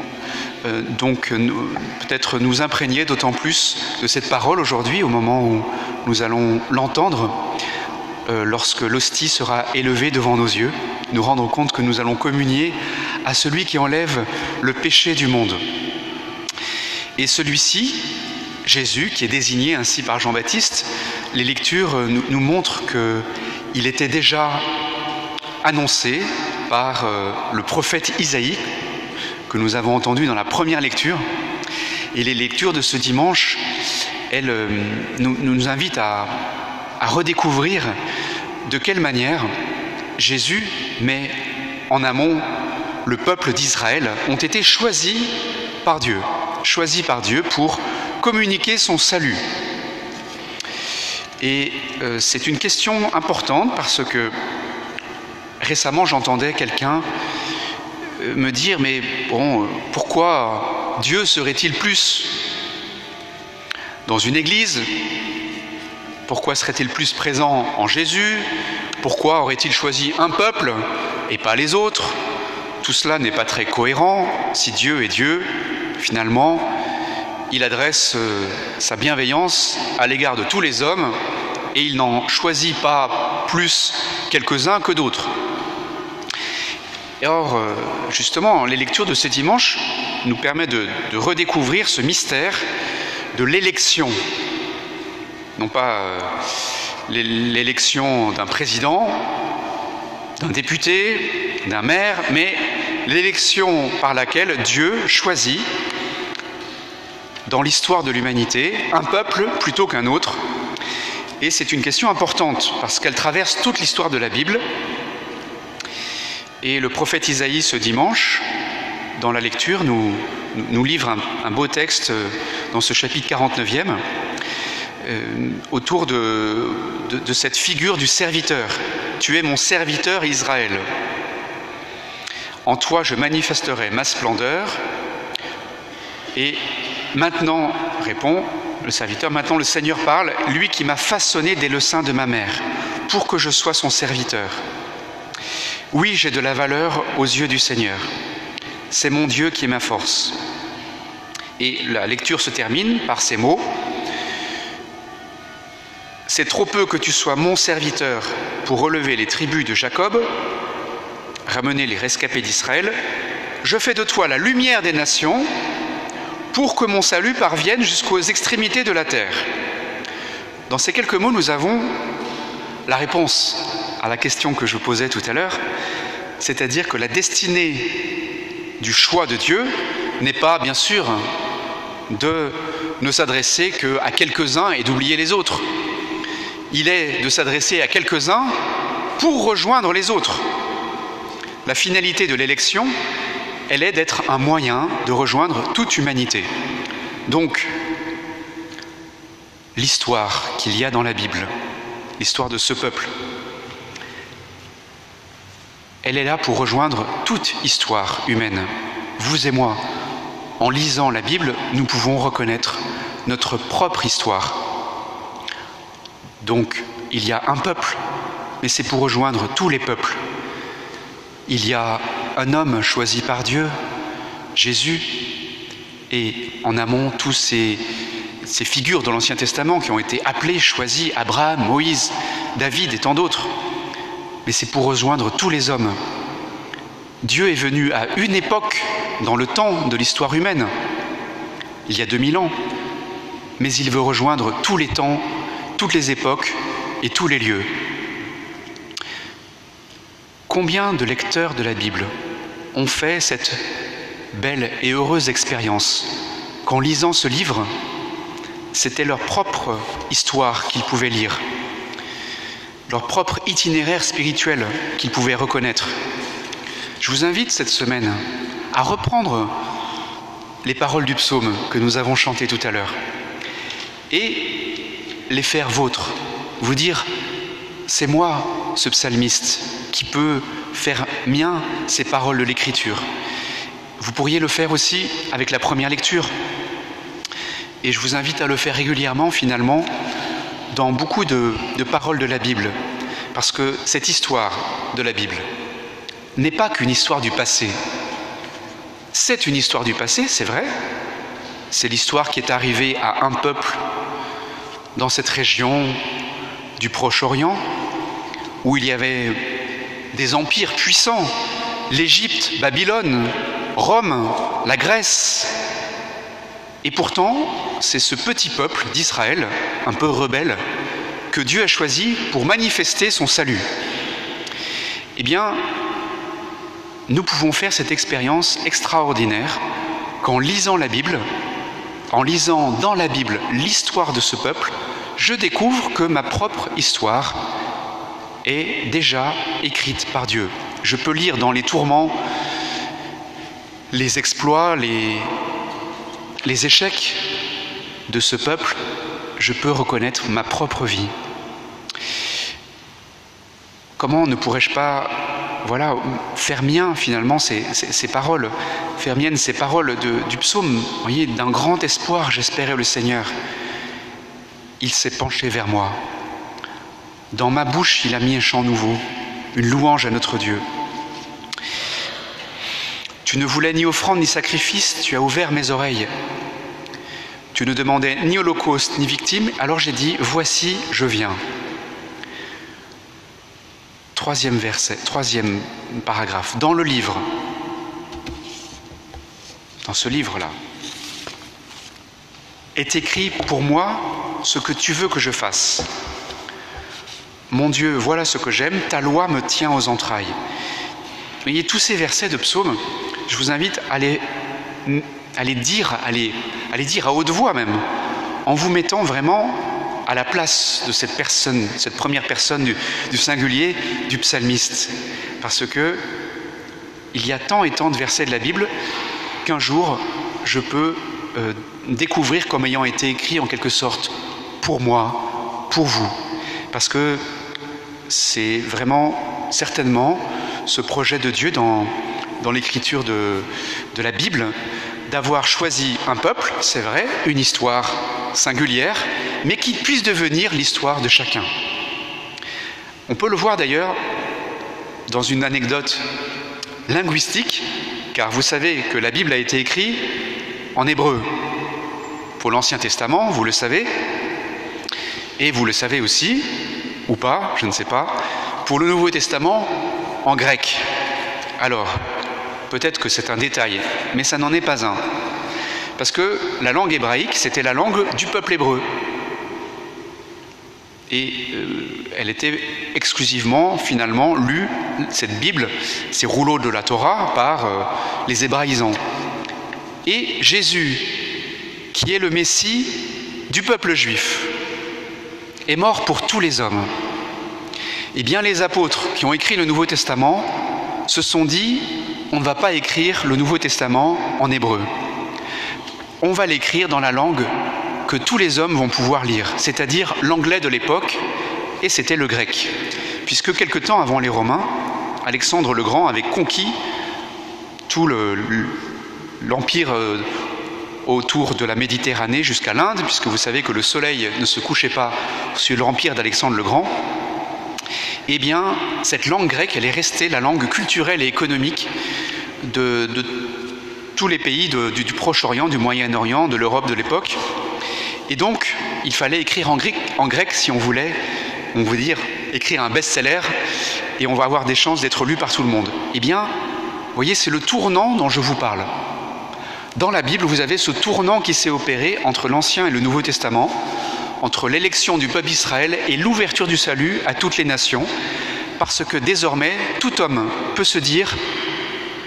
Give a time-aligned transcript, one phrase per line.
[0.98, 1.70] donc nous-
[2.00, 5.64] peut-être nous imprégner d'autant plus de cette parole aujourd'hui au moment où
[6.08, 7.34] nous allons l'entendre
[8.30, 10.72] euh, lorsque l'hostie sera élevée devant nos yeux,
[11.14, 12.74] nous rendre compte que nous allons communier
[13.26, 14.26] à celui qui enlève
[14.62, 15.56] le péché du monde.
[17.18, 18.02] Et celui-ci,
[18.66, 20.88] Jésus, qui est désigné ainsi par Jean-Baptiste,
[21.36, 24.60] les lectures euh, nous, nous montrent qu'il était déjà
[25.64, 26.22] annoncé
[26.70, 28.58] par euh, le prophète Isaïe,
[29.56, 31.18] que nous avons entendu dans la première lecture.
[32.14, 33.58] Et les lectures de ce dimanche,
[34.30, 34.68] elles euh,
[35.20, 36.28] nous, invitent à,
[37.00, 37.84] redécouvrir
[38.70, 39.46] de quelle manière
[40.18, 40.68] Jésus
[41.00, 41.32] met
[41.90, 42.42] en amont
[43.06, 45.22] le peuple d'Israël, ont été choisis
[45.86, 46.20] par Dieu,
[46.64, 47.80] choisis par Dieu pour
[48.20, 49.38] communiquer son salut.
[51.42, 51.72] Et
[52.02, 54.32] euh, c'est une question importante parce que
[55.62, 57.02] récemment j'entendais quelqu'un
[58.36, 62.26] me dire mais bon euh, pourquoi Dieu serait-il plus
[64.08, 64.82] dans une église?
[66.28, 68.38] Pourquoi serait-il plus présent en Jésus?
[69.02, 70.74] Pourquoi aurait-il choisi un peuple
[71.30, 72.14] et pas les autres?
[72.84, 74.28] Tout cela n'est pas très cohérent.
[74.54, 75.44] Si Dieu est Dieu,
[76.00, 76.60] finalement,
[77.52, 78.48] il adresse euh,
[78.80, 81.14] sa bienveillance à l'égard de tous les hommes
[81.76, 83.94] et il n'en choisit pas plus
[84.30, 85.30] quelques-uns que d'autres.
[87.24, 87.74] Or, euh,
[88.10, 89.78] justement, les lectures de ce dimanche
[90.26, 92.54] nous permettent de, redécouvrir ce mystère
[93.38, 94.10] de l'élection
[95.58, 96.20] non pas euh,
[97.10, 99.08] l'é- l'élection d'un président,
[100.42, 102.54] d'un député, d'un maire, mais
[103.08, 105.62] l'élection par laquelle Dieu choisit
[107.48, 110.36] dans l'histoire de l'humanité un peuple plutôt qu'un autre.
[111.42, 114.60] Et c'est une question importante parce qu'elle traverse toute l'histoire de la Bible.
[116.68, 118.42] Et le prophète Isaïe ce dimanche,
[119.22, 120.16] dans la lecture, nous,
[120.84, 122.28] livre un, beau texte euh,
[122.74, 123.86] dans ce chapitre 49e
[125.08, 125.22] euh,
[125.72, 126.68] autour de,
[127.12, 128.68] de- de cette figure du serviteur.
[129.20, 130.72] Tu es mon serviteur Israël.
[132.66, 134.68] En toi je manifesterai ma splendeur.
[136.36, 136.58] Et
[137.14, 137.72] maintenant,
[138.04, 138.44] répond
[138.84, 142.26] le serviteur, maintenant le Seigneur parle, lui qui m'a façonné dès le sein de ma
[142.26, 142.60] mère,
[143.10, 144.50] pour que je sois son serviteur.
[145.94, 147.98] Oui, j'ai de la valeur aux yeux du Seigneur.
[148.90, 150.34] C'est mon Dieu qui est ma force.
[151.60, 153.62] Et la lecture se termine par ces mots.
[156.28, 158.24] C'est trop peu que tu sois mon serviteur
[158.66, 160.22] pour relever les tribus de Jacob,
[161.48, 162.92] ramener les rescapés d'Israël.
[163.64, 165.46] Je fais de toi la lumière des nations
[166.54, 169.36] pour que mon salut parvienne jusqu'aux extrémités de la terre.
[170.70, 171.80] Dans ces quelques mots, nous avons
[172.88, 173.75] la réponse
[174.06, 175.58] à la question que je posais tout à l'heure,
[176.38, 177.76] c'est-à-dire que la destinée
[178.80, 179.66] du choix de Dieu
[180.22, 181.08] n'est pas, bien sûr,
[182.12, 182.52] de
[183.02, 185.60] ne s'adresser qu'à quelques-uns et d'oublier les autres.
[186.72, 188.44] Il est de s'adresser à quelques-uns
[189.18, 190.40] pour rejoindre les autres.
[191.66, 192.86] La finalité de l'élection,
[193.70, 196.44] elle est d'être un moyen de rejoindre toute humanité.
[197.28, 197.68] Donc,
[199.78, 201.48] l'histoire qu'il y a dans la Bible,
[202.20, 203.08] l'histoire de ce peuple,
[206.06, 208.62] elle est là pour rejoindre toute histoire humaine.
[209.20, 209.76] Vous et moi,
[210.60, 212.78] en lisant la Bible, nous pouvons reconnaître
[213.26, 214.56] notre propre histoire.
[216.44, 217.98] Donc, il y a un peuple,
[218.62, 220.16] mais c'est pour rejoindre tous les peuples.
[221.48, 222.00] Il y a
[222.38, 223.68] un homme choisi par Dieu,
[224.54, 225.02] Jésus,
[226.12, 227.80] et en amont tous ces,
[228.46, 232.12] figures de l'Ancien Testament qui ont été appelées, choisies, Abraham, Moïse,
[232.58, 233.48] David et tant d'autres
[234.46, 235.94] mais c'est pour rejoindre tous les hommes.
[237.24, 238.82] Dieu est venu à une époque
[239.24, 240.68] dans le temps de l'histoire humaine,
[241.90, 242.52] il y a 2000 ans,
[243.60, 245.22] mais il veut rejoindre tous les temps,
[245.78, 246.54] toutes les époques
[247.04, 247.64] et tous les lieux.
[250.48, 252.06] Combien de lecteurs de la Bible
[252.76, 253.58] ont fait cette
[254.34, 256.06] belle et heureuse expérience
[256.66, 257.66] qu'en lisant ce livre,
[258.74, 259.78] c'était leur propre
[260.12, 261.40] histoire qu'ils pouvaient lire?
[262.90, 264.66] Leur propre itinéraire spirituel
[264.98, 265.88] qu'ils pouvaient reconnaître.
[267.00, 268.12] Je vous invite cette semaine
[268.74, 269.50] à reprendre
[270.66, 272.94] les paroles du psaume que nous avons chanté tout à l'heure
[274.12, 274.36] et
[275.30, 276.12] les faire vôtres.
[276.62, 277.06] Vous dire,
[277.88, 279.60] c'est moi, ce psalmiste,
[279.92, 280.42] qui peut
[280.74, 283.02] faire mien ces paroles de l'Écriture.
[284.00, 286.30] Vous pourriez le faire aussi avec la première lecture.
[287.84, 289.86] Et je vous invite à le faire régulièrement finalement
[290.74, 291.54] dans beaucoup de,
[291.92, 292.72] paroles de la Bible,
[293.34, 294.52] parce que cette histoire
[294.96, 295.36] de la Bible
[296.38, 297.70] n'est pas qu'une histoire du passé.
[299.14, 300.64] C'est une histoire du passé, c'est vrai.
[301.70, 303.78] C'est l'histoire qui est arrivée à un peuple
[304.98, 305.86] dans cette région
[306.80, 307.58] du Proche-Orient,
[308.64, 309.34] où il y avait
[310.16, 311.26] des empires puissants,
[311.92, 313.28] l'Égypte, Babylone,
[313.76, 314.34] Rome,
[314.66, 315.48] la Grèce.
[316.86, 317.36] Et pourtant,
[317.80, 319.48] c'est ce petit peuple d'Israël,
[319.88, 320.56] un peu rebelle,
[321.32, 323.60] que Dieu a choisi pour manifester son salut.
[325.18, 325.56] Eh bien,
[327.10, 329.60] nous pouvons faire cette expérience extraordinaire
[330.22, 331.20] qu'en lisant la Bible,
[332.12, 334.72] en lisant dans la Bible l'histoire de ce peuple,
[335.18, 337.34] je découvre que ma propre histoire
[338.46, 340.52] est déjà écrite par Dieu.
[340.84, 342.16] Je peux lire dans les tourments
[343.92, 345.18] les exploits, les,
[346.46, 347.16] les échecs
[348.10, 348.76] de ce peuple,
[349.40, 351.08] je peux reconnaître ma propre vie.
[353.98, 355.10] Comment ne pourrais-je pas
[355.68, 355.96] voilà,
[356.36, 357.64] faire mien finalement ces,
[358.12, 358.52] paroles,
[359.00, 359.96] faire mienne ces paroles
[360.30, 363.26] du psaume, voyez, d'un grand espoir, j'espérais le Seigneur.
[364.82, 365.92] Il s'est penché vers moi.
[367.34, 368.96] Dans ma bouche, il a mis un chant nouveau,
[369.56, 370.62] une louange à notre Dieu.
[373.36, 376.08] Tu ne voulais ni offrande ni sacrifice, tu as ouvert mes oreilles.
[377.54, 381.36] Tu ne demandais ni holocauste ni victime, alors j'ai dit, voici, je viens.
[384.16, 385.60] Troisième verset, troisième
[386.06, 387.18] paragraphe, dans le livre,
[389.86, 390.50] dans ce livre-là,
[392.78, 394.00] est écrit pour moi
[394.46, 395.84] ce que tu veux que je fasse.
[397.52, 400.34] Mon Dieu, voilà ce que j'aime, ta loi me tient aux entrailles.
[401.44, 402.78] Voyez, tous ces versets de psaume,
[403.28, 404.20] je vous invite à les
[405.56, 407.80] dire, à les, dire à haute voix même,
[408.46, 409.54] en vous mettant vraiment
[410.08, 413.76] à la place de cette personne, cette première personne du, singulier,
[414.10, 414.92] du psalmiste.
[415.42, 415.98] Parce que
[417.14, 418.68] il y a tant et tant de versets de la Bible
[419.46, 420.00] qu'un jour
[420.44, 420.96] je peux
[421.38, 421.54] euh,
[421.88, 424.12] découvrir comme ayant été écrit en quelque sorte
[424.62, 426.10] pour moi, pour vous.
[426.72, 427.18] Parce que
[428.10, 430.20] c'est vraiment certainement
[430.66, 431.88] ce projet de Dieu dans,
[432.44, 433.42] dans l'écriture de,
[433.98, 434.46] la Bible,
[435.12, 437.92] d'avoir choisi un peuple, c'est vrai, une histoire
[438.34, 438.98] singulière,
[439.46, 441.44] mais qui puisse devenir l'histoire de chacun.
[443.10, 443.96] On peut le voir d'ailleurs
[445.12, 446.00] dans une anecdote
[446.90, 447.62] linguistique,
[448.14, 449.96] car vous savez que la Bible a été écrite
[450.76, 451.22] en hébreu
[452.40, 453.86] pour l'Ancien Testament, vous le savez,
[455.40, 456.44] et vous le savez aussi,
[457.08, 458.08] ou pas, je ne sais pas,
[458.66, 459.68] pour le Nouveau Testament
[460.26, 460.78] en grec.
[461.60, 461.88] Alors,
[462.70, 463.80] peut-être que c'est un détail,
[464.16, 464.96] mais ça n'en est pas un.
[465.98, 468.82] Parce que la langue hébraïque, c'était la langue du peuple hébreu.
[471.12, 471.66] Et euh,
[472.18, 472.60] elle était
[472.96, 474.68] exclusivement, finalement, lue,
[475.10, 475.70] cette Bible,
[476.12, 477.84] ces rouleaux de la Torah, par euh,
[478.28, 478.92] les hébraïsants.
[480.08, 480.98] Et Jésus,
[481.94, 482.88] qui est le Messie
[483.52, 484.46] du peuple juif,
[485.68, 486.84] est mort pour tous les hommes.
[488.16, 490.44] Eh bien, les apôtres qui ont écrit le Nouveau Testament
[491.08, 491.82] se sont dit,
[492.32, 494.82] on ne va pas écrire le Nouveau Testament en hébreu.
[496.22, 497.46] On va l'écrire dans la langue
[498.08, 501.18] que tous les hommes vont pouvoir lire, c'est-à-dire l'anglais de l'époque,
[501.82, 502.70] et c'était le grec.
[503.26, 504.64] Puisque quelque temps avant les Romains,
[505.26, 506.68] Alexandre le Grand avait conquis
[507.90, 508.08] tout
[509.42, 510.18] l'empire euh,
[511.08, 514.90] autour de la Méditerranée jusqu'à l'Inde, puisque vous savez que le soleil ne se couchait
[514.90, 515.14] pas
[515.56, 516.88] sur l'empire d'Alexandre le Grand.
[518.28, 521.88] Eh bien, cette langue grecque, elle est restée la langue culturelle et économique
[522.74, 523.08] de,
[524.16, 527.38] tous les pays du, Proche-Orient, du Moyen-Orient, de l'Europe de l'époque.
[528.32, 531.14] Et donc, il fallait écrire en grec, en grec si on voulait,
[531.76, 532.18] on veut dire,
[532.52, 533.42] écrire un best-seller
[534.20, 535.92] et on va avoir des chances d'être lu par tout le monde.
[536.16, 538.86] Eh bien, vous voyez, c'est le tournant dont je vous parle.
[539.98, 543.22] Dans la Bible, vous avez ce tournant qui s'est opéré entre l'Ancien et le Nouveau
[543.22, 543.70] Testament,
[544.42, 548.06] entre l'élection du peuple Israël et l'ouverture du salut à toutes les nations,
[548.80, 551.36] parce que désormais, tout homme peut se dire,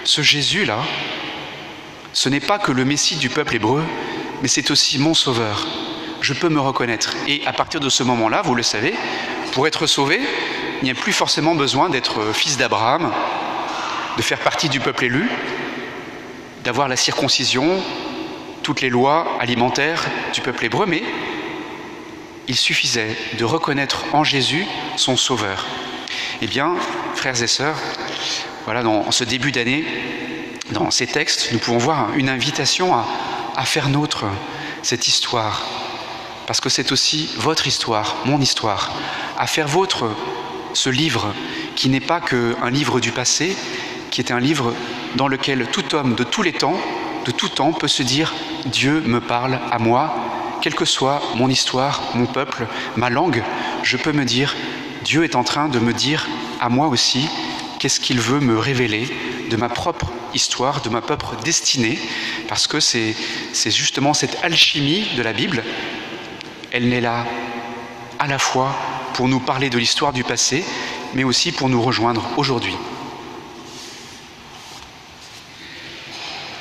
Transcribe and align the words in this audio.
ce 0.04 0.22
Jésus-là, 0.22 0.78
ce 2.12 2.28
n'est 2.28 2.40
pas 2.40 2.58
que 2.58 2.72
le 2.72 2.84
Messie 2.84 3.16
du 3.16 3.28
peuple 3.28 3.56
hébreu, 3.56 3.84
mais 4.42 4.48
c'est 4.48 4.70
aussi 4.70 4.98
mon 4.98 5.14
Sauveur 5.14 5.66
je 6.20 6.32
peux 6.32 6.48
me 6.48 6.60
reconnaître. 6.60 7.16
Et 7.26 7.42
à 7.46 7.52
partir 7.52 7.80
de 7.80 7.88
ce 7.88 8.02
moment-là, 8.02 8.42
vous 8.42 8.54
le 8.54 8.62
savez, 8.62 8.94
pour 9.52 9.66
être 9.66 9.86
sauvé, 9.86 10.20
il 10.80 10.84
n'y 10.84 10.90
a 10.90 10.94
plus 10.94 11.12
forcément 11.12 11.54
besoin 11.54 11.88
d'être 11.88 12.32
fils 12.32 12.56
d'Abraham, 12.56 13.12
de 14.16 14.22
faire 14.22 14.38
partie 14.40 14.68
du 14.68 14.80
peuple 14.80 15.04
élu, 15.04 15.28
d'avoir 16.64 16.88
la 16.88 16.96
circoncision, 16.96 17.82
toutes 18.62 18.80
les 18.80 18.90
lois 18.90 19.38
alimentaires 19.40 20.04
du 20.34 20.40
peuple 20.40 20.64
hébreu, 20.64 20.86
mais 20.86 21.02
il 22.48 22.56
suffisait 22.56 23.16
de 23.38 23.44
reconnaître 23.44 24.04
en 24.12 24.24
Jésus 24.24 24.66
son 24.96 25.16
Sauveur. 25.16 25.66
Eh 26.40 26.46
bien, 26.46 26.74
frères 27.14 27.40
et 27.42 27.46
sœurs, 27.46 27.76
voilà, 28.64 28.82
dans 28.82 29.10
ce 29.10 29.24
début 29.24 29.52
d'année, 29.52 29.84
dans 30.72 30.90
ces 30.90 31.06
textes, 31.06 31.50
nous 31.52 31.58
pouvons 31.58 31.78
voir 31.78 32.14
une 32.14 32.28
invitation 32.28 32.94
à, 32.94 33.06
à 33.56 33.64
faire 33.64 33.88
nôtre 33.88 34.24
cette 34.82 35.08
histoire 35.08 35.62
parce 36.48 36.62
que 36.62 36.70
c'est 36.70 36.92
aussi 36.92 37.28
votre 37.36 37.66
histoire, 37.66 38.16
mon 38.24 38.40
histoire, 38.40 38.90
à 39.36 39.46
faire 39.46 39.68
vôtre 39.68 40.06
ce 40.72 40.88
livre 40.88 41.34
qui 41.76 41.90
n'est 41.90 42.00
pas 42.00 42.22
qu'un 42.22 42.70
livre 42.70 43.00
du 43.00 43.12
passé, 43.12 43.54
qui 44.10 44.22
est 44.22 44.32
un 44.32 44.40
livre 44.40 44.74
dans 45.16 45.28
lequel 45.28 45.66
tout 45.70 45.94
homme 45.94 46.14
de 46.14 46.24
tous 46.24 46.40
les 46.40 46.54
temps, 46.54 46.80
de 47.26 47.32
tout 47.32 47.50
temps, 47.50 47.74
peut 47.74 47.86
se 47.86 48.02
dire 48.02 48.32
Dieu 48.64 49.02
me 49.04 49.20
parle 49.20 49.60
à 49.70 49.78
moi, 49.78 50.14
quelle 50.60 50.74
que 50.74 50.84
soit 50.84 51.22
mon 51.36 51.48
histoire, 51.48 52.02
mon 52.14 52.26
peuple, 52.26 52.66
ma 52.96 53.10
langue, 53.10 53.42
je 53.82 53.96
peux 53.96 54.12
me 54.12 54.24
dire 54.24 54.54
Dieu 55.04 55.24
est 55.24 55.36
en 55.36 55.44
train 55.44 55.68
de 55.68 55.78
me 55.78 55.92
dire 55.92 56.26
à 56.60 56.68
moi 56.68 56.88
aussi 56.88 57.28
qu'est-ce 57.78 58.00
qu'il 58.00 58.20
veut 58.20 58.40
me 58.40 58.58
révéler 58.58 59.08
de 59.50 59.56
ma 59.56 59.68
propre 59.68 60.10
histoire, 60.34 60.82
de 60.82 60.88
ma 60.88 61.00
propre 61.00 61.36
destinée, 61.44 61.98
parce 62.48 62.66
que 62.66 62.80
c'est 62.80 63.14
justement 63.54 64.14
cette 64.14 64.36
alchimie 64.42 65.06
de 65.16 65.22
la 65.22 65.32
Bible 65.32 65.62
elle 66.70 66.88
n'est 66.88 67.00
là 67.00 67.26
à 68.18 68.26
la 68.26 68.38
fois 68.38 68.74
pour 69.14 69.28
nous 69.28 69.40
parler 69.40 69.70
de 69.70 69.78
l'histoire 69.78 70.12
du 70.12 70.24
passé, 70.24 70.64
mais 71.14 71.24
aussi 71.24 71.52
pour 71.52 71.68
nous 71.68 71.80
rejoindre 71.80 72.22
aujourd'hui. 72.36 72.74